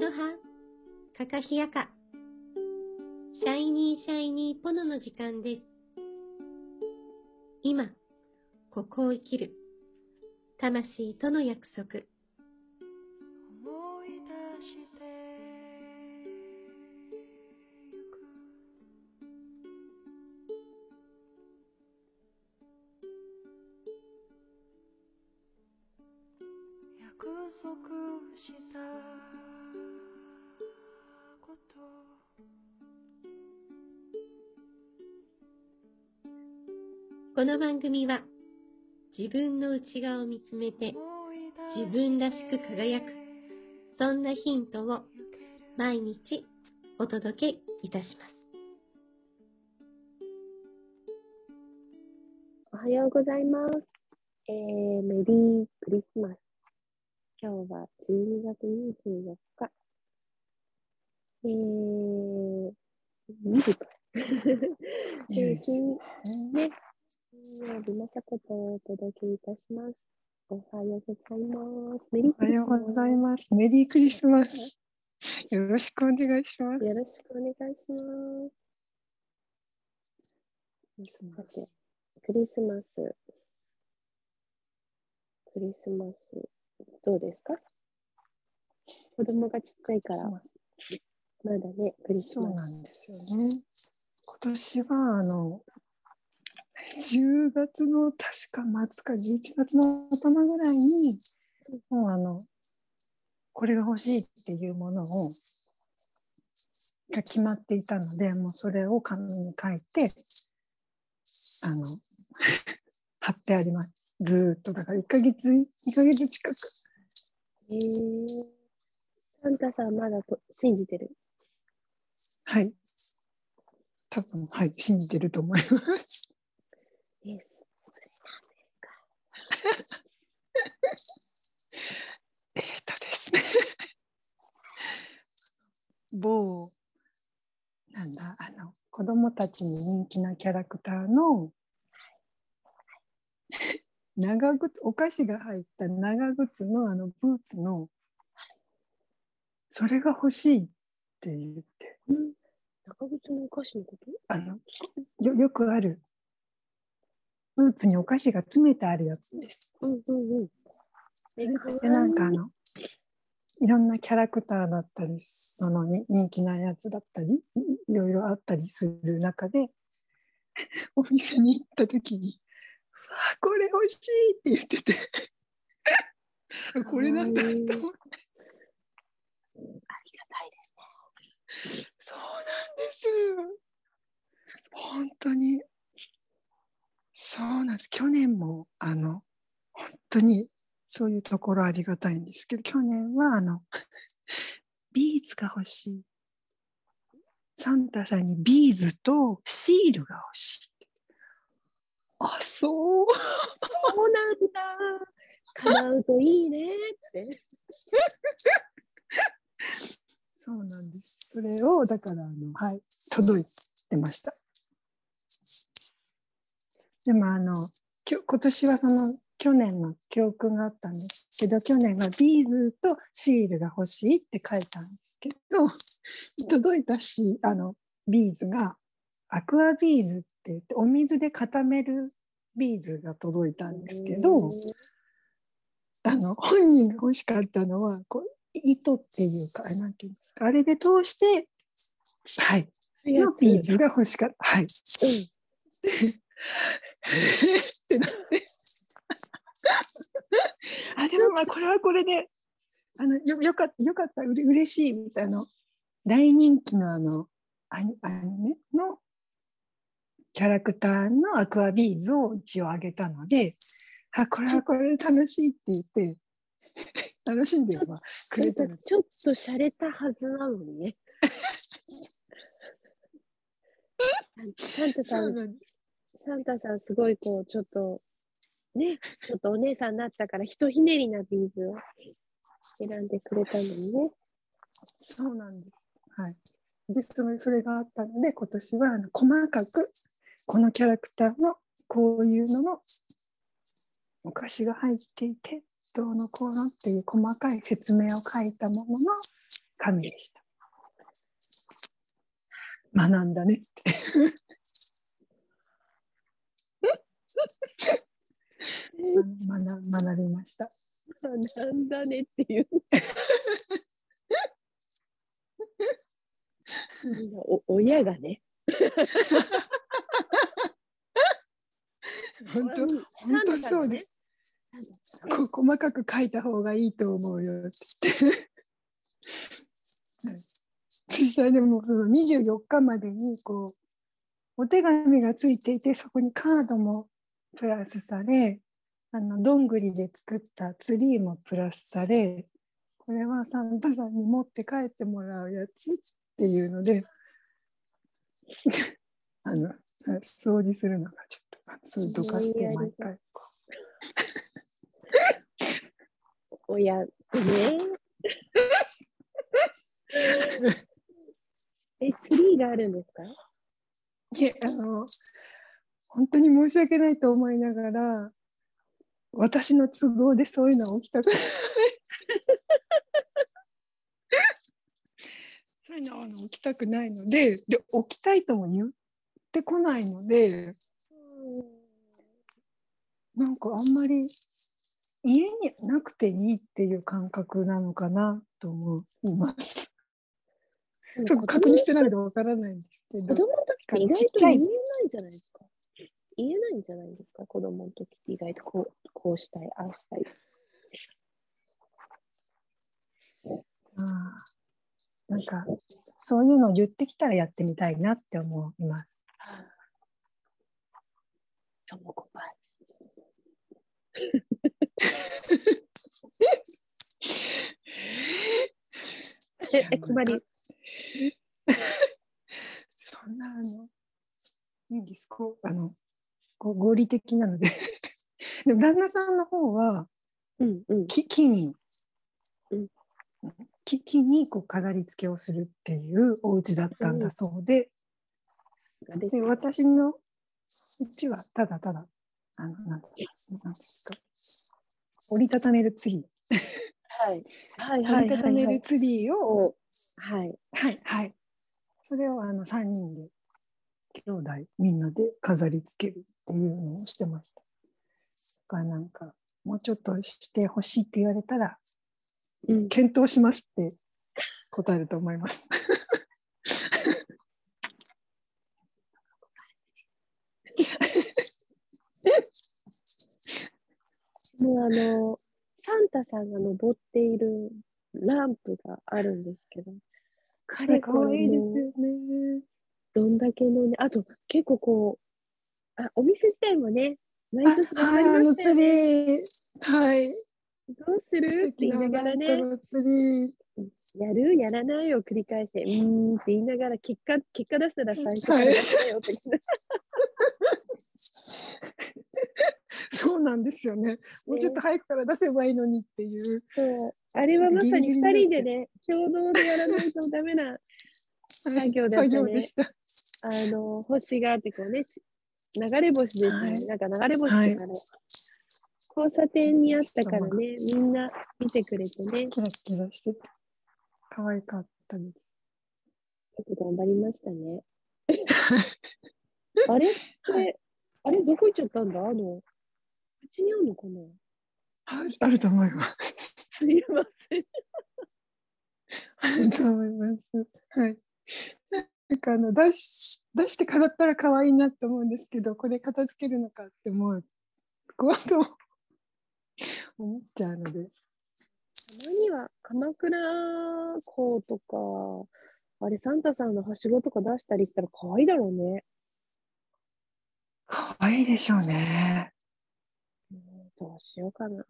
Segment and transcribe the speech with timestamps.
[0.00, 0.32] ロハ、
[1.18, 1.90] カカヒヤカ。
[3.38, 5.62] シャイニーシャイニーポノの時間です。
[7.62, 7.90] 今、
[8.70, 9.52] ここを生きる。
[10.58, 12.00] 魂との約束。
[37.60, 38.22] 番組は、
[39.18, 40.94] 自分の内側を見つめて、
[41.76, 43.04] 自分らしく輝く、
[43.98, 45.02] そんなヒントを
[45.76, 46.42] 毎日
[46.98, 48.34] お届けいたします。
[52.72, 53.86] おはようございます。
[54.48, 56.38] えー、メリークリスマス。
[57.42, 58.66] 今日は12月
[59.04, 59.70] 24日。
[61.44, 62.72] えー、
[63.44, 63.86] 2時か。
[64.14, 65.98] えー、金
[66.54, 66.70] ね、
[67.42, 69.94] 金曜日またことをお届けいたします。
[70.50, 72.04] おはようございます。
[72.12, 73.54] メリーおはようございます。
[73.54, 74.78] メリークリスマス。
[75.50, 76.84] よろしくお願いします。
[76.84, 78.02] よろしくお願いしま
[78.50, 78.52] す。
[80.96, 81.66] クリスマス
[82.26, 82.84] クリスマス。
[85.54, 86.16] クリスマス、
[87.04, 87.54] どうですか？
[89.16, 90.38] 子供がちっちゃいから、ま
[91.58, 92.70] だね、クリスそうマス。
[92.72, 93.62] なんですよね。
[94.26, 95.62] 今年はあの
[96.98, 101.18] 10月の確か末か11月の頭ぐらいに
[101.88, 102.40] もうあの
[103.52, 105.30] これが欲しいっていうものを
[107.10, 110.12] が決まっていたのでもうそれを紙に書いて
[111.64, 111.84] あの
[113.20, 113.92] 貼ってあります。
[114.20, 116.56] ずーっとだから1ヶ月1ヶ月近く
[117.72, 118.28] えー、
[119.42, 121.10] サンタさんまだと信じてる？
[122.44, 122.72] はい。
[124.08, 126.34] 多分、はい、信じてると思います。
[127.24, 128.88] えー、それなんですか
[132.54, 133.32] えーとです。
[133.34, 133.40] ね。
[136.20, 136.72] 某、
[137.92, 141.52] なんだ、あの、子供たちに人気なキャラクターの、
[144.16, 147.88] 長靴、お菓子が入った長靴のあのブーツの、
[149.70, 150.68] それが欲しいっ
[151.20, 152.32] て言って、うん。
[152.86, 154.06] 長靴のお菓子のこと？
[154.28, 154.58] あの、
[155.20, 156.00] よ、よくある、
[157.60, 159.74] ブーツにお菓子が詰めてあるやつです。
[159.82, 160.00] うんうんう
[160.44, 160.48] ん。
[161.36, 161.46] え
[161.82, 162.50] でなんかあの
[163.60, 167.42] いろんなキャラクターだったりそのに人気なやつだったりい
[167.92, 169.68] いろいろあったりする中で
[170.96, 172.40] お店に行った時に
[172.92, 174.00] 「うわこれ欲し
[174.44, 174.94] い!」って言ってて
[176.90, 177.78] これなんだと思ってあ
[179.60, 179.80] りが
[180.30, 180.56] たいで
[181.48, 181.84] すね。
[181.98, 182.26] そうなん
[182.76, 183.06] です
[184.72, 185.60] 本当に
[187.88, 189.22] 去年もあの
[189.72, 190.48] 本当に
[190.86, 193.62] そういうところありがたいんですけど去年はあの
[194.92, 196.02] ビーズが欲しい。
[197.56, 200.70] サンタさんにビーズとシールが欲しい。
[202.18, 203.06] あそう。
[203.06, 204.76] そうなんだ。
[205.54, 206.76] 叶うといいねっ
[207.12, 207.38] て。
[210.38, 211.18] そうなんです。
[211.32, 213.44] それをだからあのはい届い
[213.88, 214.32] てました
[217.06, 217.54] でもあの
[218.04, 225.66] きょ今年はその去年の教訓があったんですけど去年はビーズとシールが欲しいって書いたんですけど
[226.48, 227.74] 届いたしあの
[228.06, 228.76] ビーズが
[229.28, 232.12] アクアビーズって言ってお水で固める
[232.56, 234.48] ビーズが届いたんですけど
[236.02, 241.48] あの本人が欲しかったのはこう糸っていうかあれなんていうんですかあれで通して
[242.38, 242.68] はい
[243.06, 244.36] うん、のビーズが欲しかった。
[244.38, 244.62] はい。
[244.62, 244.68] うん。
[246.40, 248.46] ってなって。
[250.96, 252.28] あ、でもまあこれはこれで、
[252.98, 255.44] あのよよかった、よかった、うれ嬉しいみたいな、
[256.06, 257.26] 大人気のあの
[257.68, 258.56] アニアニメ？
[258.74, 258.98] の
[260.32, 263.54] キャラクターのアクアビーズを一応あげたので、
[264.12, 266.16] あ、これはこれで楽しいって言って、
[267.24, 268.00] 楽しんでは
[268.30, 268.66] くれた。
[268.66, 270.96] ちょっと洒落たはずなのにね。
[274.56, 275.34] サンタさ、ん
[276.24, 278.00] サンタさんすごいこう、ちょっと、
[278.74, 281.76] ね、ちょっとお姉さんになったから、ひとひねりなビーズを
[282.76, 284.10] 選んでくれたのにね。
[285.00, 285.72] そうなんです。
[286.16, 286.34] はい。
[286.92, 289.90] で、それそれがあったので、今年はあの細かく、
[290.46, 291.56] このキャラクターの
[291.88, 292.82] こういうのの
[294.24, 295.62] お菓子が入っていて、
[295.94, 298.98] どうのこうのっていう細かい説明を書いたものの
[299.78, 300.40] 神でした。
[302.94, 304.49] 学んだねって。
[309.46, 310.70] 学学びました。
[311.22, 311.30] な
[311.66, 312.68] んだねっていう。
[317.34, 318.42] お親がね。
[322.52, 324.14] 本当、本当そうです。
[325.50, 327.70] こ細かく書いた方がいいと思うよって
[328.20, 330.28] 言って。
[330.28, 330.36] はい
[331.10, 337.08] そしたらでもその24日までにこうお手紙がついていてそこにカードも
[337.56, 338.60] プラスされ
[339.12, 342.46] あのどんぐりで作ったツリーもプラスされ
[342.98, 345.94] これはサンタさんに持って帰ってもらうやつっ
[346.38, 347.04] ていうので
[349.42, 349.74] あの
[350.22, 353.42] 掃除するのがちょっとそうどかして毎回こ
[356.68, 357.08] 親ね。
[362.00, 363.22] え、ツリーがあるんですか？
[363.24, 363.26] う
[364.36, 365.06] いえあの
[366.10, 368.32] 本当に申し訳ないと思いながら
[369.32, 371.36] 私の都合でそういうのは起きたくない。
[375.86, 378.90] そういうのは起きたくないのでで起きたいとも言っ
[379.52, 380.74] てこないので
[383.36, 384.24] なんかあんまり
[385.22, 389.92] 家になくていいっていう感覚なのかなと思います。
[391.26, 393.34] ちょっと確認してないのでわからないんですけど。
[393.34, 394.64] 子供の時って意外と言えない
[395.10, 395.69] じゃないですか。
[396.40, 400.22] 言えないんじゃないですか、子供の時って意外とこうこうしたい、ああしたい。
[403.96, 404.36] ああ
[405.28, 405.66] なんか
[406.22, 409.18] そういうのを言ってきたらやってみたいなって思います。
[411.86, 412.40] ともこば
[419.72, 420.40] え、え、困り。
[422.96, 423.88] そんなあの
[424.90, 425.94] いいんですかあの
[426.60, 427.66] こう合理的なので。
[428.64, 430.06] でも旦那さんの方は
[430.58, 431.06] うんうん。
[431.06, 431.74] 木木に、
[432.70, 432.88] うん。
[433.86, 437.90] 木木にこう飾り付けをするっていうお家だったんだそうで、
[439.16, 440.18] で私のう
[441.06, 442.06] ちはただただ
[442.56, 443.08] あのなんで
[443.74, 444.14] すか。
[445.30, 446.56] 折りたためるツリー、
[447.08, 447.42] はい。
[447.78, 448.54] はいは折りたたいはい。
[448.54, 448.66] はい。
[448.66, 449.76] めるツリーを、お
[450.16, 450.58] はい。
[450.72, 451.34] はいはい。
[452.02, 453.30] それをあの3人で
[454.12, 457.60] 兄弟みんなで飾り付けるっていうのをしてました。
[457.60, 457.64] だ
[458.68, 461.78] からなんかもうちょっとしてほしいって言われたら
[462.68, 462.88] うん。
[462.88, 463.96] 検討しますって
[464.70, 465.68] 答えると思います。
[474.60, 475.38] もうあの、
[475.78, 477.70] サンタさんが登っている
[478.12, 479.92] ランプがあるんですけど、
[480.66, 482.62] かれ可これ愛いですよね。
[483.14, 485.29] どんだけのね、あと結構こう、
[486.06, 487.16] あ、お店自体もね、
[487.52, 489.40] 毎年頑張はい、ありましたよね。
[489.80, 490.32] はい。
[490.32, 491.68] どうする？
[491.68, 492.46] って言いながらね。
[494.16, 499.32] やるやらないを繰り返して、うーんって言いながら、結果、結果出したら最初からやったよって。
[503.16, 504.18] そうなんですよね。
[504.46, 506.62] もうちょっと早くから出せばいいのにっていう。
[506.74, 507.10] そう。
[507.32, 510.76] あれはまさにギリギリ2人でね、共同でやらないとダメな
[511.48, 512.92] 作業だった作ね業でした。
[513.42, 515.20] あの、星があってこうね、ち
[515.74, 516.70] 流れ星ですよね。
[516.70, 517.92] はいなんか流れ星っていうかね、
[519.16, 523.40] 交差点にあったからね、みんな見てくれてね、キラキラしてて。
[524.30, 525.32] 可愛かったです。
[525.32, 527.82] ちょっと頑張りましたね。
[529.88, 530.80] あれって、
[531.24, 532.20] あれどこ行っちゃったんだ？
[532.20, 532.62] あの、う
[533.52, 534.20] ちにあるのかな？
[535.06, 536.68] あるあると思います。
[536.78, 537.64] すいません。
[539.42, 540.68] あると思います。
[540.90, 541.18] はい。
[542.30, 547.44] なんかあの出し出して飾ったら可愛いなって思うんですけど、これ片付けるのかって思う。
[548.16, 548.76] こうと
[550.16, 550.92] 思っちゃうので。
[550.92, 550.98] た
[552.26, 553.36] まには鎌倉
[554.24, 559.02] 港とか、あれサンタさんのはしごとか出したりしたら可愛いだろうね。
[560.86, 562.52] 可愛いでしょうね。
[563.50, 563.60] うん
[563.98, 564.84] どうしようかな。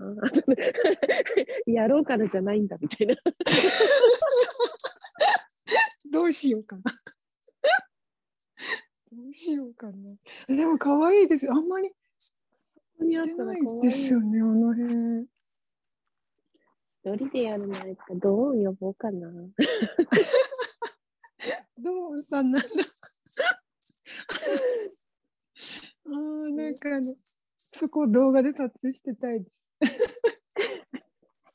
[1.66, 3.16] やろうかなじゃないんだみたいな。
[6.12, 6.82] どうしようかな。
[9.12, 9.94] どうしようかな。
[10.54, 11.54] でも可愛いですよ。
[11.54, 11.92] あんまりし
[13.24, 15.26] てないですよね、あの辺。
[17.02, 19.28] 一人でやるのやったら、ド呼ぼうかな。
[21.78, 22.68] どうさんなんだ。
[26.06, 27.14] あなんかあの、
[27.56, 29.52] そこ動画で撮影してたいです。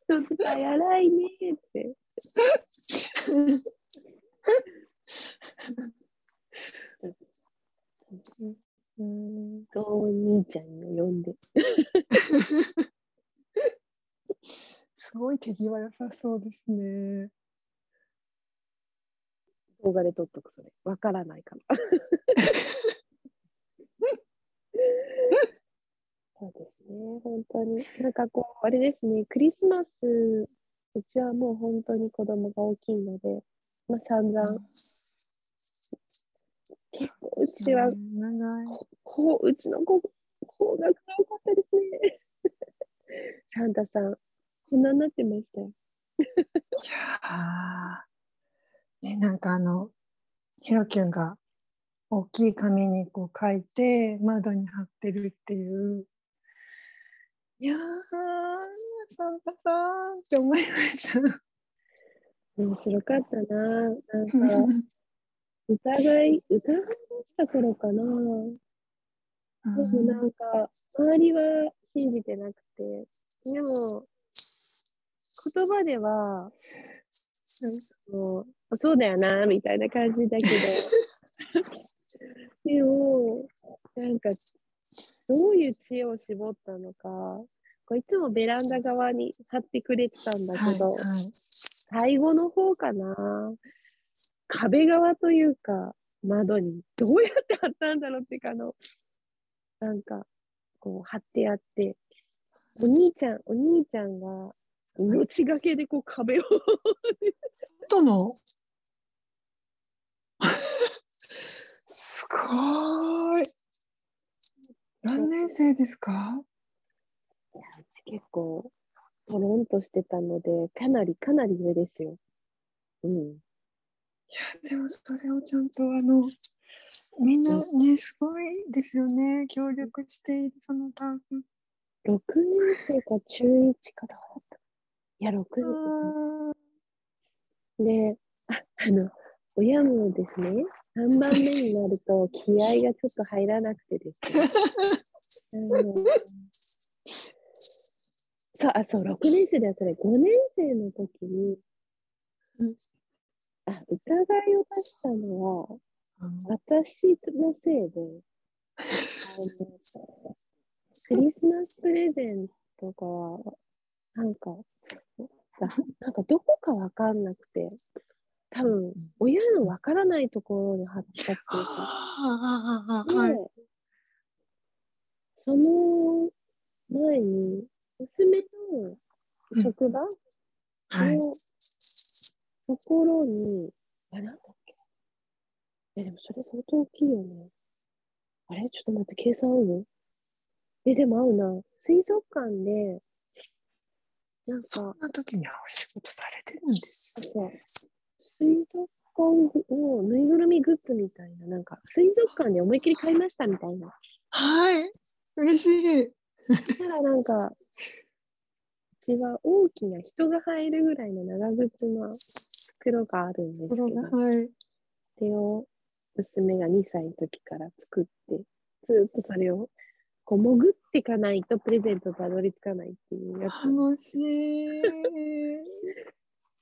[0.04, 1.96] 人使や荒いねって。
[8.98, 9.66] うん。
[9.74, 11.36] とお兄ちゃんを呼んで。
[14.96, 17.30] すごい手際良さそうですね。
[19.84, 20.72] 動画で撮っとくそれ。
[20.84, 21.62] わからないかな
[26.40, 27.84] そうですね本当に。
[28.02, 30.50] なんかこうあれですねクリスマス
[30.96, 33.44] うちはもう本当に子供が大きいので、
[33.88, 34.60] まあ、散々
[37.38, 37.90] うちは。
[39.04, 40.02] こう、うちの子、
[40.58, 42.20] 高額が多かったですね。
[43.54, 44.16] サンタさん、
[44.70, 45.72] こんなになってましたよ。
[46.18, 49.90] いやーね、なんかあの、
[50.62, 51.38] ヒロキュンが
[52.10, 56.06] 大きい紙にこう書いて窓に貼ってるっていう。
[57.60, 57.78] いやー、
[59.10, 59.72] サンタさ
[60.16, 61.20] んって思いました。
[62.58, 63.60] 面白かったな。
[63.80, 64.06] なんか、
[65.68, 66.58] 疑い、疑い出し
[67.38, 67.94] た頃かな。
[67.94, 68.54] でも
[70.04, 71.42] なんか、周りは
[71.94, 73.08] 信じてなくて、
[73.52, 74.06] でも、
[75.54, 76.52] 言葉では、
[78.12, 80.52] もうそうだよな、みたいな感じだけど、
[82.64, 83.48] でも、
[83.96, 84.30] なんか、
[85.28, 87.44] どういう知恵を絞ったのか、
[87.88, 91.00] こういつもベランダ側に貼ってくれてたんだはいけど、はい。
[91.36, 93.56] 最後の方かな、
[94.48, 98.76] 壁側というか、窓にどうやって貼ったんだろうっていうか、あの、
[99.80, 100.26] なんか、
[100.80, 101.98] こう貼ってあって、
[102.82, 104.54] お兄ちゃん、お兄ちゃんが
[104.98, 106.44] 命がけでこう壁を
[107.90, 108.34] 外の？
[111.88, 113.44] すごい。
[115.04, 116.42] 何年生ですか？
[117.54, 118.70] いやうち結構、
[119.28, 122.18] トロンとしてたので、かなり、かなり上ですよ。
[123.04, 123.38] うん。
[124.36, 126.28] いや、でもそれをちゃんとあの、
[127.22, 129.46] みんなね、すごいですよね。
[129.48, 131.42] 協力している、そのタンク。
[132.06, 134.58] 6年生か中1かだった
[135.20, 135.46] いや、6
[137.80, 139.10] 年で、あ、あの、
[139.56, 140.66] 親もですね、
[140.98, 144.50] 3番目になると気合がちょっと入らなくてですね。
[148.58, 151.58] そう、あ、そう、6年生ではそれ、5年生の時に
[152.60, 152.76] うん、
[153.66, 155.68] あ、疑いを出したのは、
[156.48, 158.22] 私のせいで、
[158.78, 160.36] あの
[161.08, 162.48] クリスマスプレゼン
[162.80, 163.54] トが、
[164.24, 164.56] なんか、
[165.60, 167.70] なんかどこかわかんなくて、
[168.50, 171.56] 多分、親のわからないところに貼ったっていうか、
[173.08, 173.34] はい。
[175.44, 176.30] その
[176.90, 177.66] 前に、
[178.00, 178.40] 娘
[178.74, 178.98] の
[179.64, 180.00] 職場
[180.90, 181.18] はい。
[181.18, 181.38] のとこ
[182.68, 183.70] ろに、
[184.12, 184.76] あ、なんだっけ？
[185.98, 187.50] え、でもそれ相当大きいよね。
[188.48, 188.62] あれ？
[188.70, 189.86] ちょっと待って、計算合う？
[190.86, 191.62] え、でも合うな。
[191.82, 193.02] 水族館で、
[194.48, 197.20] なんか、そんな時にはお仕事されてるんです。
[197.22, 197.52] そう
[198.38, 203.98] 水族館のぬいぐるみグッズみたいな、なんか、水族館で思いっきり買いましたみたいな。
[204.30, 204.92] はい。
[205.38, 206.12] 嬉しい。
[206.78, 207.56] たらなんか、う
[209.06, 212.12] ちは大きな人が入るぐらいの長靴の
[212.86, 213.90] 袋があるんですけど、は
[214.34, 214.50] い。
[215.18, 215.66] それを
[216.16, 218.44] 娘が2歳の時から作って、
[218.88, 219.70] ずっとそれを
[220.24, 224.82] こう潜っていかないとプレゼントたどり着かないっていうやつ楽しい。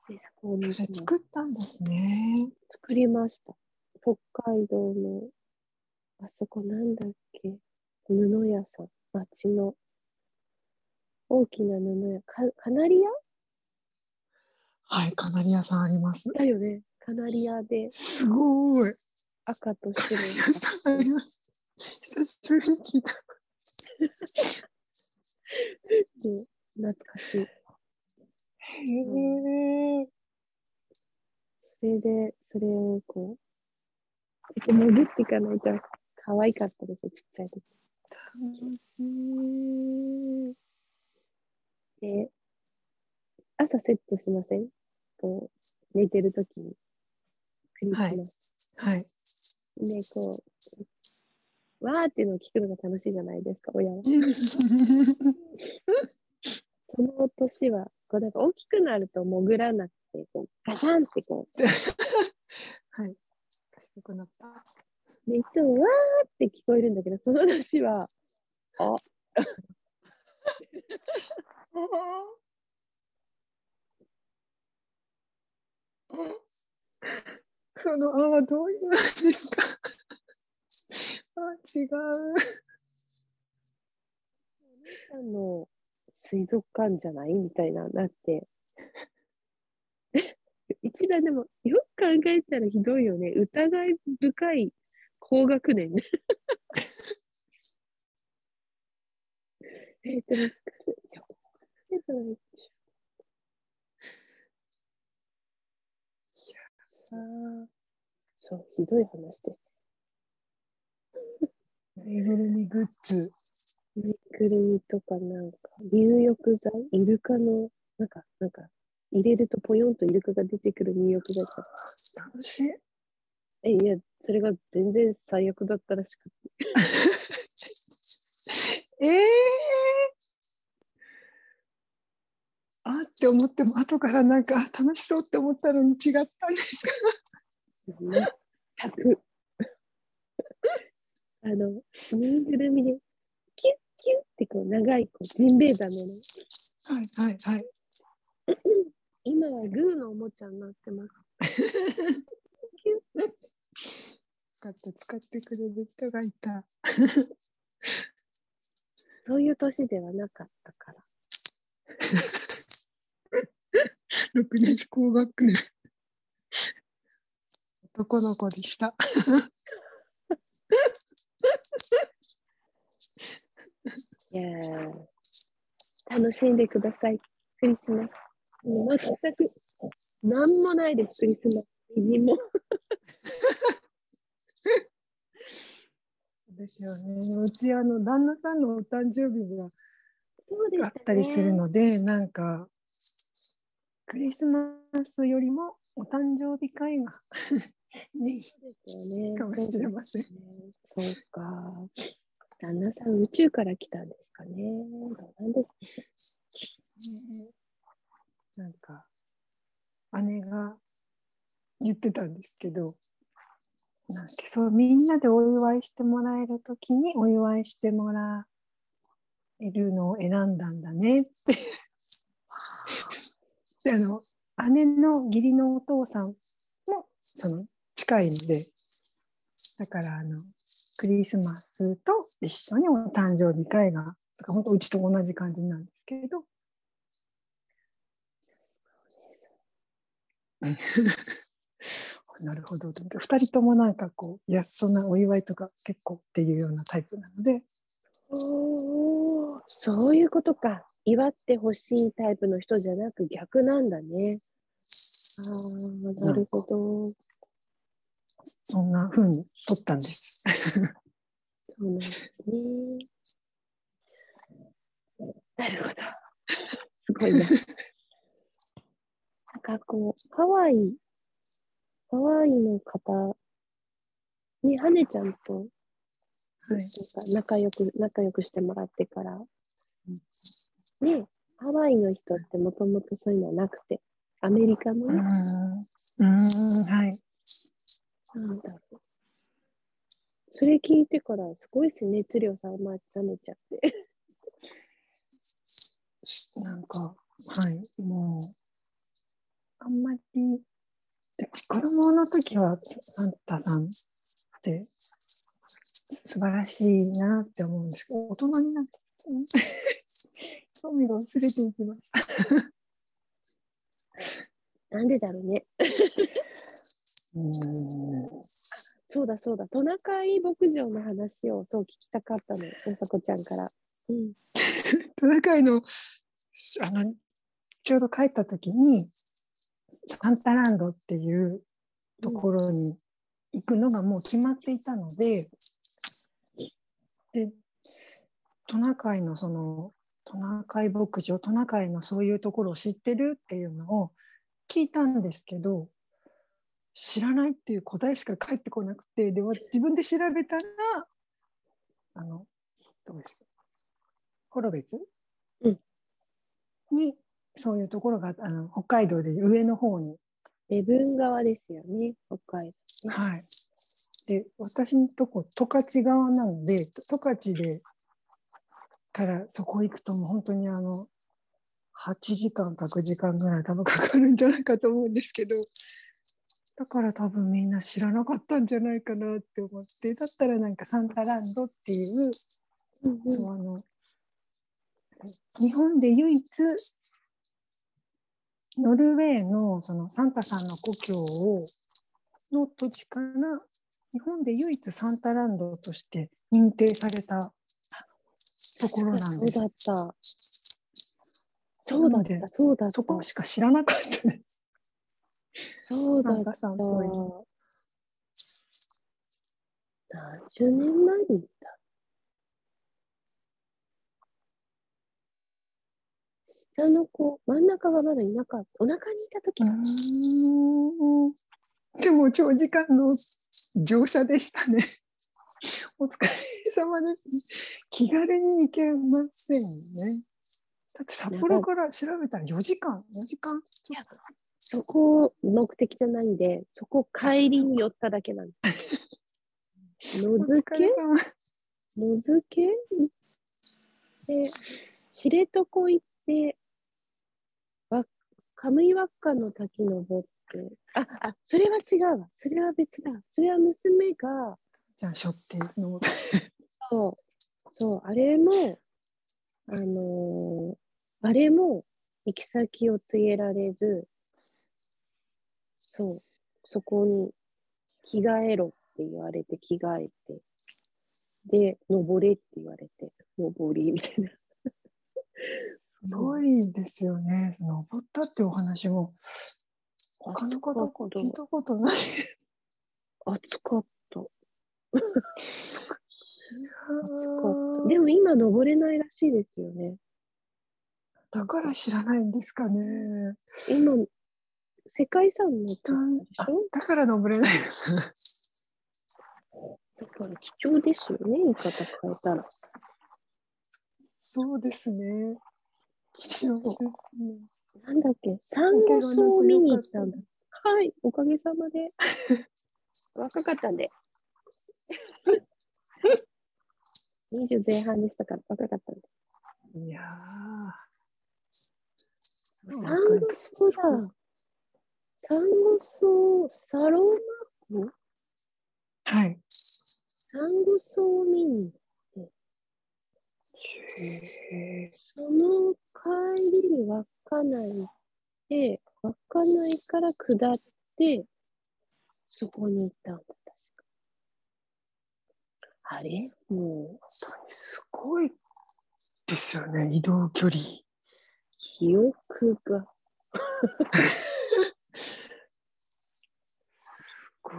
[0.09, 2.51] で、そこにそれ作ったんですね。
[2.69, 3.55] 作りました。
[4.01, 4.17] 北
[4.51, 5.29] 海道の、
[6.19, 7.57] あそこなんだっけ、
[8.07, 9.75] 布屋さん、町の
[11.29, 13.01] 大きな布屋、カカナリ
[14.95, 16.33] はい、カナリアさんありますア。
[16.37, 16.83] だよね。
[16.99, 18.93] カナリアですごい。
[19.43, 21.41] 赤とカ白ナリアさんありのます。
[22.03, 23.11] 久しぶりに聞いた。
[26.21, 26.45] で
[26.75, 27.41] 懐かしい。
[27.41, 27.45] へ
[30.03, 30.07] え。
[31.79, 35.71] それで、それをこう、潜っていかないと
[36.17, 37.63] 可愛かったですよ、ちっちゃい時。
[38.11, 40.55] 楽しい。
[41.99, 42.31] で、
[43.57, 44.69] 朝セットしません？
[45.23, 45.49] こ
[45.95, 46.75] う、寝てる時に。
[47.75, 48.37] クリスマス。
[48.75, 49.05] はい。
[49.77, 50.43] で、こ
[51.81, 54.03] う、わーっていうのを聞くのが楽しいじゃないですか、親は。
[56.95, 61.47] その年は、こうなんか大きくなると潜らなくて、こうガシャンってこ
[62.89, 63.15] はい。
[63.71, 64.65] 賢くなった。
[65.25, 68.09] う、でいつもわーって聞こえるんだけど、その年は、
[68.77, 68.95] あ、
[77.77, 78.97] そのあはどういうので
[79.33, 79.61] すか？
[81.35, 81.89] あ、違う。
[85.13, 85.67] あの
[86.17, 88.47] 水族館じゃないみたいななって、
[91.09, 93.29] さん、でも、よく考えたらひどいよね。
[93.31, 94.71] 疑い深い
[95.19, 95.91] 高学年。
[100.05, 100.97] えっと、いや、高学
[101.91, 102.71] 年じゃないでしょ。
[106.81, 107.02] あー
[108.39, 109.59] そう、ひどい話です。
[111.97, 113.31] ぬいぐるみグッズ。
[113.95, 115.57] ぬいぐるみとかなんか、
[115.91, 118.63] 入浴剤イルカの、なんか、なんか、
[119.11, 121.63] 入れるとポヨンとイルカが出てくる入浴剤とか。
[122.27, 122.69] 楽しい。
[123.63, 126.35] え、いや、それが全然最悪だったらしくて。
[129.01, 130.22] ええ
[132.85, 136.91] あって思っても後からなんかあ楽しそうって思ったのに違ったんですか？
[141.45, 141.81] あの、
[142.13, 142.97] ぬいぐるみで、
[143.55, 146.13] キュッキュッってこう長いこうジンベエザメの、
[146.85, 147.65] はいはいはい。
[149.25, 151.11] 今はグーのおもちゃになってます。
[152.81, 153.33] キュッ
[154.53, 156.63] 使って使ってくれる人がいた。
[159.27, 161.03] そういう年ではなかったから。
[164.35, 165.55] 6年高学年。
[167.93, 168.95] 男の子でした。
[174.31, 174.93] いやー
[176.09, 177.19] 楽しんでください。
[177.59, 178.11] クリスマス。
[178.65, 179.53] もう全く、
[180.23, 181.65] なんもないです、クリスマス。
[181.95, 182.37] みじんも。
[186.49, 187.43] ですよね。
[187.43, 189.69] うちあの旦那さんのお誕生日が
[190.47, 190.91] そうでした、ね。
[190.95, 192.67] あったりするので、なんか
[194.05, 194.69] クリスマ
[195.03, 197.21] スよりもお誕生日会が
[198.15, 198.41] ね
[199.09, 199.37] ね。
[199.37, 200.23] かもしれません。
[200.23, 200.29] そ
[200.97, 201.87] うか。
[202.59, 204.85] 旦那さん、宇宙から来たんですかね。
[205.37, 206.43] なんですか
[206.97, 207.51] ね
[208.55, 209.05] なんか
[210.21, 210.77] 姉が
[211.81, 212.95] 言ってたんですけど
[214.07, 218.45] なんかそうみんなでお祝いしてもらえる時にお祝いしてもら
[219.59, 221.31] えるのを選んだんだねって
[223.83, 224.21] であの
[224.71, 226.27] 姉の義理のお父さん
[226.87, 227.65] もその
[227.95, 228.65] 近いので
[229.77, 230.41] だからあの
[230.97, 236.43] クリスマスと一緒にお誕生日会がか本当うちと同じ感じなんですけれど。
[242.39, 242.91] なるほど。
[242.93, 247.63] と思って2人ともなんかこういやそんなお祝いとか結構っていうようなタイプなので。
[248.29, 250.87] おーそういうことか。
[251.05, 254.39] 祝ってほしいタイプの人じゃなく逆なんだね。
[255.39, 257.13] ああ、なるほど。
[258.63, 260.43] そんな風に取ったんです。
[261.69, 262.53] そうなんですね。
[265.57, 265.95] なるほど。
[267.05, 267.39] すごいな。
[269.53, 270.95] なんかこう、ハワイ、
[272.09, 273.37] ハワイの方
[274.61, 275.67] に、ハネちゃんと
[276.65, 276.79] はい、
[277.33, 279.41] なんか仲良く、仲良くしてもらってから、
[281.03, 281.25] ね、
[281.57, 284.01] ハワイの人ってもともとそういうのはなくて、
[284.41, 287.19] アメリカのね、んうーんはい
[288.35, 289.01] なんだろう。
[290.55, 294.07] それ聞いてから、すごいですね、熱量さま冷めちゃって。
[296.55, 298.55] なんかはいもう
[299.79, 300.19] あんまり
[301.67, 303.87] 子供の時はサンタさんっ
[304.61, 304.85] て
[306.05, 308.91] 素晴らしいなって思うんですけど大人になって
[309.29, 309.45] うん？
[310.83, 312.19] 興味が薄れていきました。
[314.97, 315.65] なんでだろうね。
[317.35, 318.43] うーん
[319.09, 323.69] そうだそうだ、トナカイ牧場の話をそう聞きたかったの、まさこちゃんから。
[324.09, 324.33] うん。
[325.15, 325.81] トナカイの
[326.81, 327.13] あの
[327.83, 329.07] ちょうど帰った時に
[330.21, 331.63] サンタランドっていう
[332.21, 332.97] ところに
[333.53, 335.49] 行くのがもう決まっていたので、
[337.31, 337.53] で
[338.67, 339.93] トナカイのその
[340.33, 344.11] トナカイ牧場トナカイのそういうところを知ってるっていうのを
[344.67, 345.87] 聞いたんですけど
[346.95, 350.63] 知らないっていう答えしか返ってこなくてで自分で調べたら
[352.15, 352.45] あの
[353.05, 353.43] どうですか
[354.49, 354.97] 幌別、
[355.61, 355.79] うん
[356.91, 357.15] に
[357.55, 360.17] そういうところがあの北海道で上の方に
[360.69, 363.09] 礼文川ですよね、北海道。
[363.09, 363.43] はい。
[364.27, 367.81] で、私のとこ、十勝側なので、十勝で
[369.13, 371.07] からそこ行くともう本当にあの、
[372.05, 375.55] 8時間か9時間ぐらい多分かかるんじゃないかと思うんですけど、
[376.75, 382.31] だから多分みんな知らなかったんじゃないかなって思って、だったらなんかサンタランドっていう、
[383.03, 383.37] うんうん。
[383.37, 383.83] そうあの、
[385.59, 386.43] 日本で唯一
[388.77, 391.63] ノルウェーのそのサンタさんの故郷を
[392.51, 393.27] の土地から
[394.13, 397.53] 日本で唯一サンタランドとして認定された
[398.83, 399.53] ところなんです。
[399.53, 399.75] そうだった。
[401.85, 402.91] そうだった、そうだった。
[402.91, 404.41] そこしか知らなかったです。
[405.87, 406.53] そうだった。
[406.53, 406.87] さん何
[410.57, 411.79] 十年前に行った
[416.75, 418.67] 下の子、真ん中がまだいなかった。
[418.79, 419.63] お腹にいた時
[422.01, 423.15] でも長時間の
[423.75, 424.79] 乗車でしたね。
[425.97, 426.29] お疲れ
[426.71, 427.87] 様です。
[427.89, 430.23] 気軽に行けませんね。
[430.93, 434.15] だって札幌から調べたら4時間、4時間ちょっと。
[434.59, 439.09] そこ目的じゃないんで、そこ帰りに寄っただけなんです。
[440.21, 441.15] のおずけ様
[441.97, 442.61] のずけ？
[442.63, 443.07] 行っ
[444.27, 444.49] て、
[445.11, 446.57] 知床行って、
[447.89, 448.05] わ
[448.55, 452.29] カムイワッカの滝登って、あ、あ、それは違うわ。
[452.37, 453.11] それは別だ。
[453.33, 454.57] それは娘が、
[454.97, 455.99] じゃあ、しょっての。
[456.89, 457.17] そ
[457.65, 458.79] う、そう、あれも、
[459.67, 460.75] あのー
[461.25, 461.85] あれも
[462.25, 464.09] 行き先を告げられず、
[465.79, 466.23] そう、
[466.65, 467.31] そこに
[468.03, 470.41] 着替えろって言われて着替えて、
[471.45, 474.29] で、登れって言われて、登りみたいな。
[474.29, 474.37] す
[476.09, 477.55] ごいですよね。
[477.61, 479.13] 登ったってお話も、
[480.19, 481.95] 他の方から聞いたことない。
[483.25, 483.85] 暑かっ。
[487.87, 489.97] でも今登れないらしいですよね。
[491.31, 493.35] だから知らないんですかね。
[493.69, 493.95] 今、
[494.95, 497.57] 世界遺産になっちゃったであしょだから登れない。
[499.99, 502.47] だから貴重ですよね、言い方変えたら。
[503.95, 505.37] そうですね。
[506.13, 507.39] 貴重ですね。
[507.81, 510.17] なんだっけ、サンゴ礁を見に行ったんだ。
[510.49, 511.91] はい、おかげさまで。
[513.15, 513.89] 若かったんで。
[517.33, 519.01] 20前半でしたから、若かったんで。
[519.87, 520.83] いやー。
[522.73, 524.13] サンゴ礁だ。
[525.27, 527.91] サンゴ礁、サローマ湖
[529.05, 529.39] はい。
[529.49, 531.71] サンゴ礁を見に
[532.15, 532.31] 行って、
[534.55, 537.87] へその帰りに稚内行っ
[538.49, 540.53] て、稚内から下っ
[540.97, 541.25] て、
[542.27, 543.42] そこに行ったんです。
[545.85, 546.31] あれ？
[546.49, 547.05] もう、
[547.49, 548.31] すごい
[549.27, 550.63] ですよね、移動距離。
[551.57, 552.85] 記憶が。
[556.75, 557.53] すごい。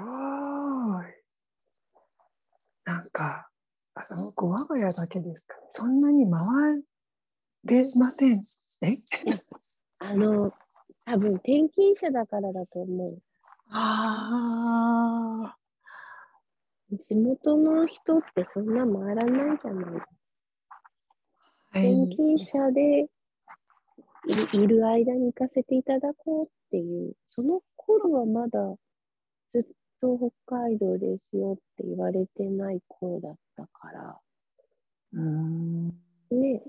[2.85, 3.49] なんか、
[3.95, 5.61] あの、こう我が家だけですかね。
[5.71, 6.83] そんなに回
[7.65, 8.43] れません。
[8.83, 8.99] え？
[9.99, 10.53] あの、
[11.07, 13.23] 多分転勤者だからだと思う。
[13.71, 15.57] あ
[16.99, 20.03] 地元の人ってそんな回らないじゃない。
[21.71, 22.09] 転い。
[22.11, 23.09] 勤者で
[24.27, 28.75] いいる間に行かせていただこうっていう、その頃はまだ
[29.51, 29.63] ずっ
[30.01, 34.19] と北海道ですよって言われてない頃だったから、
[35.13, 35.89] うーん。
[36.31, 36.63] ね、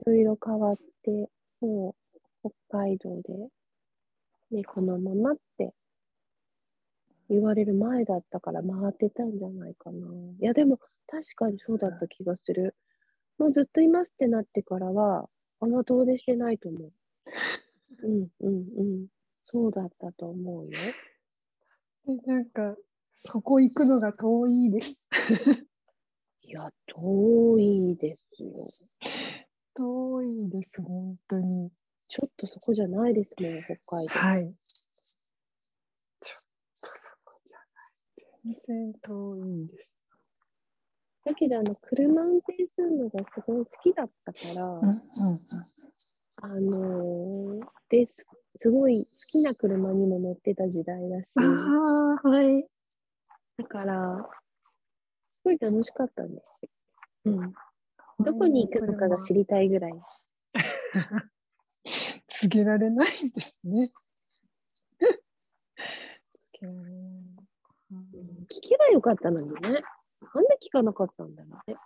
[0.00, 1.28] いろいろ変わって、
[1.60, 1.94] も
[2.44, 3.48] う北海道で、
[4.50, 5.74] ね、このままって
[7.28, 10.06] 言われる前だったから回ってたんじゃないかな。
[10.40, 12.74] いや、でも確かにそうだった気がする。
[13.38, 15.28] もうずっといますってなってからは、
[15.60, 16.92] あんま遠出してないと思う。
[18.02, 19.06] うんうんうん。
[19.46, 20.70] そうだったと思うよ。
[22.06, 22.76] でなんか、
[23.12, 25.08] そこ行くのが遠いです。
[26.42, 28.64] いや、遠いですよ。
[29.74, 31.70] 遠いです、本当に。
[32.08, 34.12] ちょっとそこじゃないですもん、北海道。
[34.12, 34.54] はい。
[36.20, 36.42] ちょっ
[36.80, 38.24] とそこじゃない。
[38.44, 39.94] 全然遠いです。
[41.24, 45.40] だけど、あの、車運転するのがすごい好きだったから、うんうんうん。
[46.42, 48.12] あのーです、
[48.60, 52.66] すごい好きな車にも乗ってた時代だし、ああ、はい。
[53.56, 54.28] だから、
[55.38, 56.70] すごい楽しかったんですよ。
[57.24, 57.54] うん。
[58.22, 59.94] どこに行くのかが知りたいぐらい。
[62.26, 63.90] 告げられないですね。
[65.00, 65.12] 告
[66.60, 67.23] げられないうん
[68.44, 69.54] 聞けばよかったのにね。
[69.62, 69.80] なんで
[70.62, 71.76] 聞かなかったんだろうね。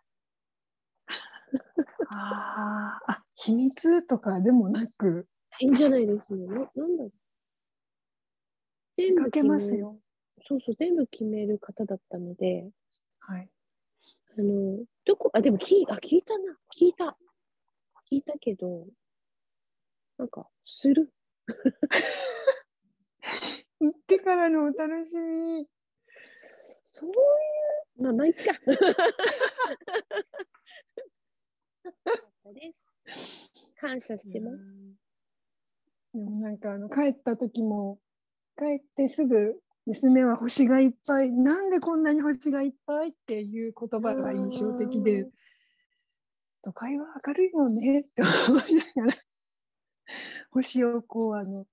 [2.11, 5.27] あーあ、秘密とかでもなく、
[5.61, 6.39] いいんじゃないですよ。
[6.47, 7.13] ななんだろう。
[8.97, 9.99] 全部かけますよ。
[10.47, 12.71] そうそう、全部決める方だったので、
[13.21, 13.51] はい。
[14.39, 16.57] あの、どこ、あ、でも聞い、あ、聞いたな。
[16.79, 17.17] 聞いた。
[18.11, 18.87] 聞いたけど、
[20.17, 21.13] なんか、する。
[23.81, 25.67] 行ってからのお楽しみ。
[26.99, 28.41] そういう、まあ、まあ、いっか。
[33.81, 34.59] 感謝してます。
[36.15, 38.01] でもなんかあの帰った時も
[38.57, 45.29] 帰ってすぐ娘は星がいっぱいなんでこんなに星がいっぱいっていう言葉が印象的で
[46.63, 49.19] 都会は明るいもんねって思いながら
[50.51, 51.67] 星をこうあの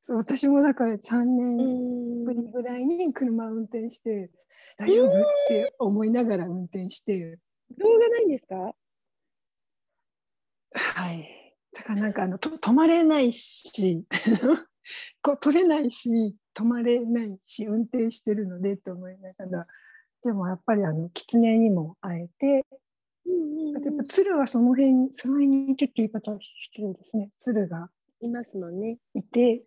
[0.00, 2.50] そう私もだから3う年ぶりん。
[2.50, 4.30] ぐらいに車を運転して
[4.78, 7.38] 大丈夫って思いながら運転して。
[7.78, 8.74] 動画ないんですか？
[10.74, 11.28] はい。
[11.72, 14.04] だからなんかあのと止まれないし
[15.22, 19.66] こう取れないし止まれないし運転してるのでと思いながら。
[20.24, 22.66] でもやっぱりあの狐にも会えて。
[23.26, 27.30] うんあとやっぱ鶴はその辺その辺にいてって言い方は失礼ですね。
[27.38, 28.98] 鶴がいますもんね。
[29.14, 29.62] いて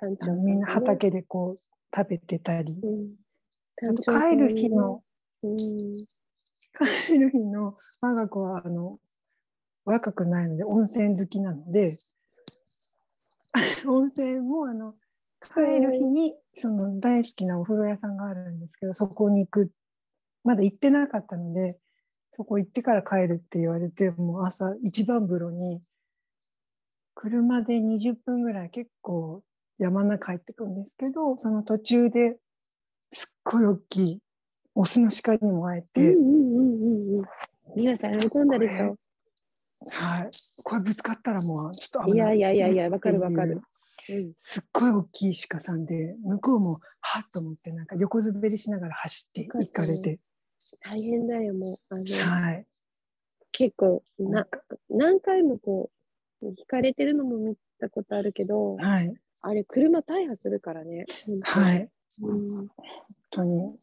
[0.00, 0.72] 山頂さんあのみんなね。
[0.72, 3.16] 畑でこう食べてたりうん。
[3.88, 5.02] あと帰る日の
[5.42, 5.56] うん。
[5.56, 8.98] 帰る日の我が子はあの
[9.84, 11.98] 若くないので温泉好きなので
[13.86, 14.94] 温泉もあの
[15.40, 19.72] 帰る日にその大好きなお風呂屋さんがあるんですけどそこに行く
[20.44, 21.78] まだ行ってなかったので
[22.32, 25.80] そこ行ってから帰るって言われてもう朝一番風呂に
[27.16, 29.42] 車で20分ぐらい結構
[29.78, 32.36] 山の中入ってくるんですけどその途中で
[33.10, 34.20] すっごい大きい
[34.74, 36.12] オスの鹿にも会えて。
[36.12, 37.24] うんうんうんうんうん。
[37.74, 38.96] 皆さん喜んだでしょ？
[39.90, 40.30] はい、
[40.62, 43.62] これぶつかったらもうちょっとい危ないやいやいやいや、わかるわかる
[44.10, 44.14] う。
[44.14, 44.32] うん。
[44.36, 50.18] すっごい大きい鹿さんで向こうもはっと思ってなんか横滑りしながら走って行かれて、
[50.88, 51.76] 大変だよ、もう。
[51.90, 52.66] あの、はい、
[53.52, 54.46] 結構な
[54.90, 55.95] 何回もこう
[56.42, 61.04] 引かれてるのも見たことあるけどはい、あれ車大破するからね。
[61.42, 61.88] はい、
[62.22, 62.48] うん。
[62.48, 62.68] 本
[63.30, 63.76] 当に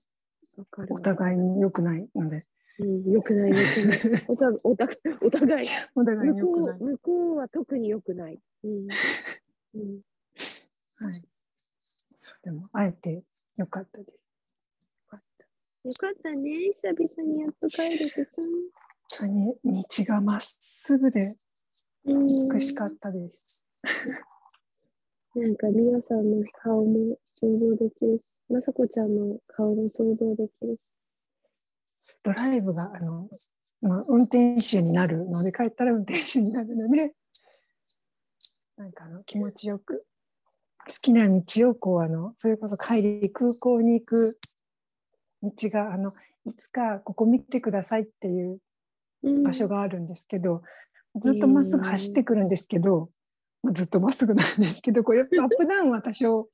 [0.90, 2.42] お互いに良くないので、
[2.80, 4.26] うん、よくないよくない。
[4.28, 4.88] おたおた
[5.22, 8.88] お互い お互いに向こう向こうは特によくない、うん。
[9.76, 10.02] うん、
[10.96, 11.22] はい、
[12.18, 13.24] そうでも会えて
[13.56, 14.10] よかったです。
[14.10, 15.46] よかった。
[15.88, 16.50] よかったね
[16.82, 18.46] 久々にやっと帰れてさ、本
[19.18, 21.38] 当に道がまっすぐでうん、
[22.06, 23.66] 美しかったです。
[25.36, 30.78] なんか美和さんの顔も想像できるしまさこちゃんの顔も想像できる
[32.04, 33.28] しドライブがあの、
[33.82, 37.14] まあ、運転手になるので帰ったら運転手になるので
[38.78, 40.06] なんかあの気持ちよく
[40.88, 44.38] 好きな道をこうあのそれこそ帰り空港に行く
[45.42, 46.14] 道があの
[46.46, 48.60] いつかここ見てくださいっていう
[49.24, 50.62] うん場所があるんですけど、
[51.22, 53.10] ずっとまっすぐ走ってくるんですけど、
[53.62, 56.50] まあずっとまっすぐなんですけどこれやっぱアップダウンは多少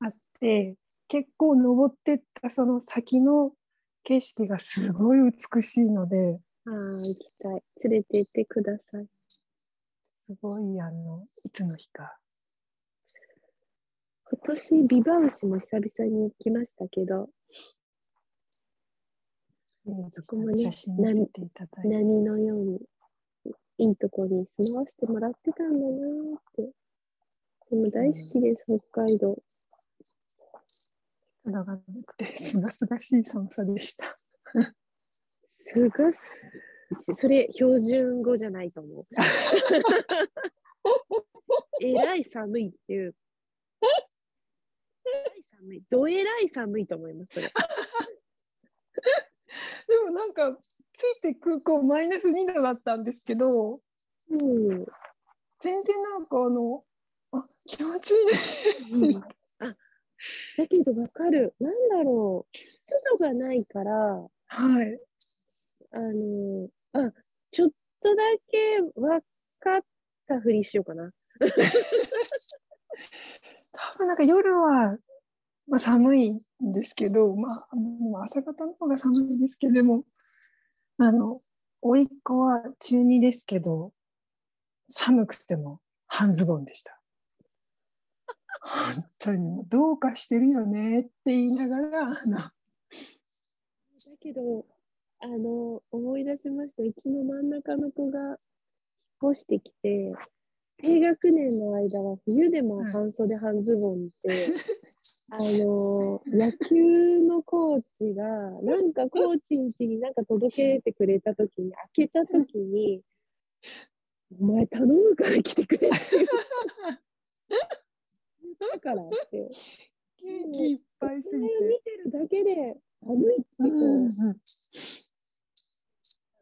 [0.00, 0.76] あって
[1.08, 3.52] 結構登ってったその先の
[4.04, 5.18] 景色がすごい
[5.54, 6.38] 美しいので。
[6.66, 7.62] ああ、行きたい。
[7.84, 9.06] 連れて行ってください。
[10.26, 12.16] すごいあのいつの日か。
[14.30, 17.28] 今年、ビバウシも久々に行きましたけど、
[19.84, 21.88] こもね写真見せていただいて。
[21.88, 22.80] 何のように、
[23.78, 26.70] いいとこに住まわせてもらってたんだなーって。
[27.70, 29.36] でも大好きです、北海道。
[31.42, 34.16] つながなくてすがすがしい寒さでした。
[35.58, 36.18] すがす、
[37.16, 39.06] それ標準語じゃないと思う。
[41.82, 43.16] えらい寒いっていう。
[43.82, 43.86] え
[45.10, 45.82] らい寒い。
[45.90, 47.52] どえらい寒いと思います、それ。
[49.88, 50.56] でもなんか
[50.94, 53.80] ついて空港マイナス2度だったんですけど
[54.30, 54.86] うん。
[55.60, 56.82] 全然なんかあの
[57.32, 58.14] あ気持ちい
[58.90, 59.24] いねうん
[59.66, 59.74] あ
[60.56, 61.54] だけどわかる。
[61.60, 62.56] なんだろう。
[62.56, 62.80] 湿
[63.18, 64.28] 度がないから、は
[64.82, 64.98] い
[65.92, 67.12] あの、あ、
[67.50, 67.70] ちょっ
[68.02, 69.20] とだけ分
[69.60, 69.80] かっ
[70.26, 71.12] たふりしようかな。
[73.72, 74.98] 多分なんか夜は、
[75.66, 76.40] まあ、寒いん
[76.72, 80.04] ですけど、まあ、まあ朝方の方が寒いですけどでも
[80.98, 81.40] あの
[81.82, 83.92] 甥っ子は中2ですけど
[84.88, 87.00] 寒くても半ズボンでした。
[88.60, 92.38] 本当にどうかしてるよねって言いながらあの
[94.10, 94.66] だけど、
[95.20, 96.82] あの、思い出しました。
[96.82, 98.36] うちの真ん中の子が引っ
[99.32, 100.12] 越してきて、
[100.76, 104.48] 低学年の間は冬でも半袖半ズボンって、
[105.34, 108.24] あの、野球のコーチが、
[108.62, 113.02] なんかコーチん家になんか届けてくれたときに、開けたときに、
[114.38, 116.26] お前頼むから来てくれって言う
[118.66, 119.50] ったからって。
[120.22, 121.82] 元気いっぱいすぎそれを見て。
[121.82, 124.10] てるだけで寒いってこう、うんうん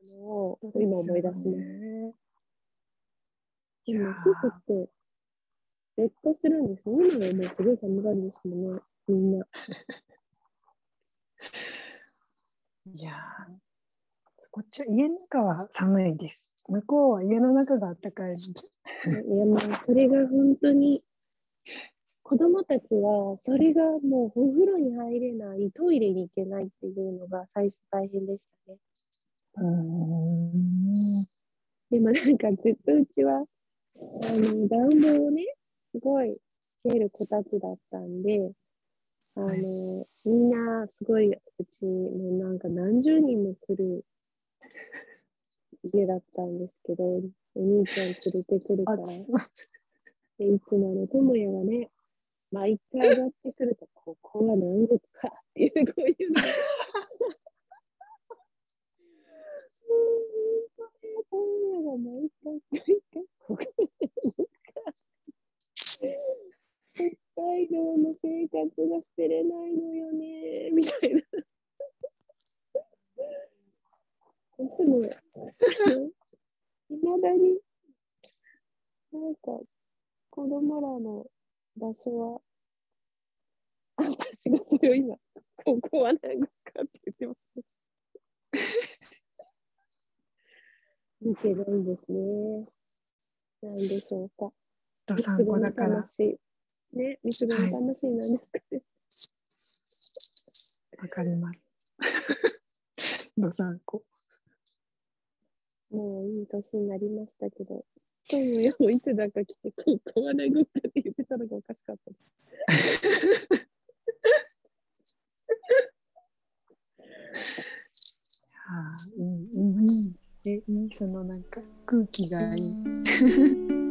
[0.05, 1.39] あのを今思い出す。
[1.49, 2.15] ね
[3.87, 4.91] でも、夫婦って、
[5.97, 6.95] 劣化するんですね。
[7.13, 9.47] 今はもうすごい寒がりですもんね、みんな。
[12.87, 13.53] いやー
[14.51, 16.53] こっちは家の中は寒いです。
[16.69, 18.43] 向こうは家の中が暖かいので。
[19.27, 21.03] いや、もう、それが本当に、
[22.23, 28.79] 子供たちは、それがもうお風呂に入れない、トイレに行けないっていうのが最初大変でしたね。
[29.57, 31.25] うん。
[31.91, 33.39] でもなんかずっとうちは、あ
[34.39, 35.47] の、暖房をね、
[35.93, 36.37] すごい
[36.81, 38.51] つける子たちだったんで、
[39.37, 39.61] あの、はい
[40.25, 41.39] みんなすごい、う
[41.79, 44.05] ちもうなんか何十人も来る
[45.83, 49.27] 家だったんですけど、お兄ちゃん連れてくるから、暑
[50.39, 51.91] でいつもあの、智也がね、
[52.51, 56.49] 毎回上がってくると、ここは南国かっていう、こういうのが。
[59.89, 64.52] もう本当に智也が毎回、毎回、ここ。
[66.03, 67.05] 北
[67.37, 71.21] 海道の生活が捨てれないのよね、みたいな。
[71.21, 71.23] い
[74.77, 75.09] つも、い
[77.05, 77.61] まだに、
[79.13, 79.61] なんか、
[80.31, 81.27] 子供らの
[81.77, 82.41] 場所は、
[83.97, 85.17] 私がそれを今、
[85.65, 86.49] ここは何か
[86.83, 87.39] って言ってます。
[91.23, 92.67] 抜けないんですね。
[93.63, 94.53] なんでしょうか。
[95.07, 96.07] どさんこだから。
[96.93, 98.83] ね、三つ子の楽しいなんですかね。
[101.01, 101.59] わかります。
[103.37, 104.03] どさんこ。
[105.91, 107.85] もういい年になりましたけど、
[108.31, 113.69] 今日もいつだか来て、ここは何かって言ってたのがおかしかったです。
[118.69, 120.15] ああ、いい、いい、いい。
[120.45, 122.85] え、いい、そのなんか空気がいい。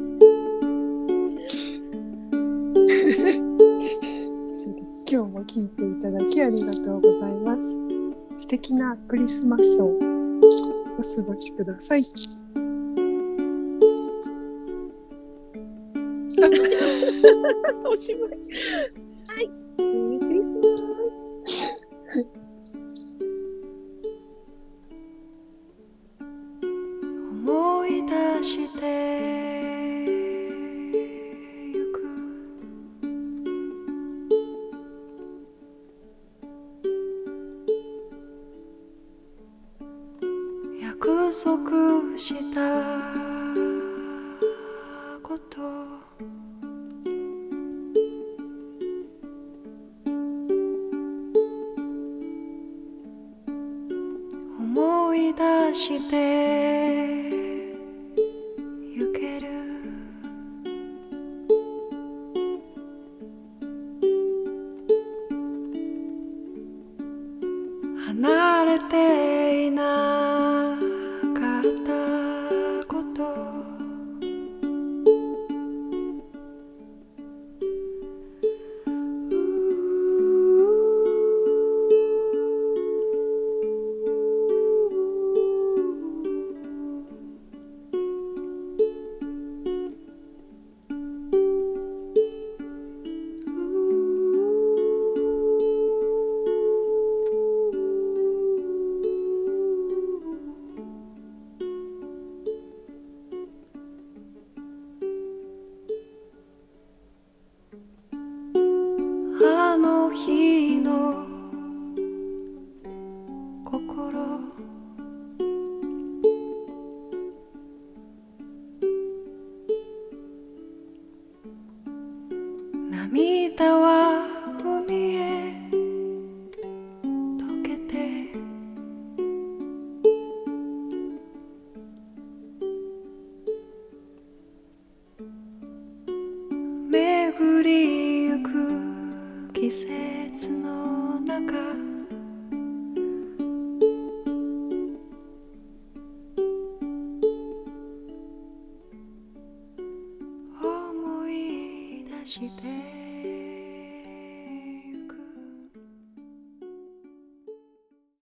[5.11, 7.77] 今日も聞いていただきありがとうございます。
[8.37, 9.99] 素敵なクリスマスをお
[11.01, 12.03] 過ごしください。
[17.85, 19.10] おしまい。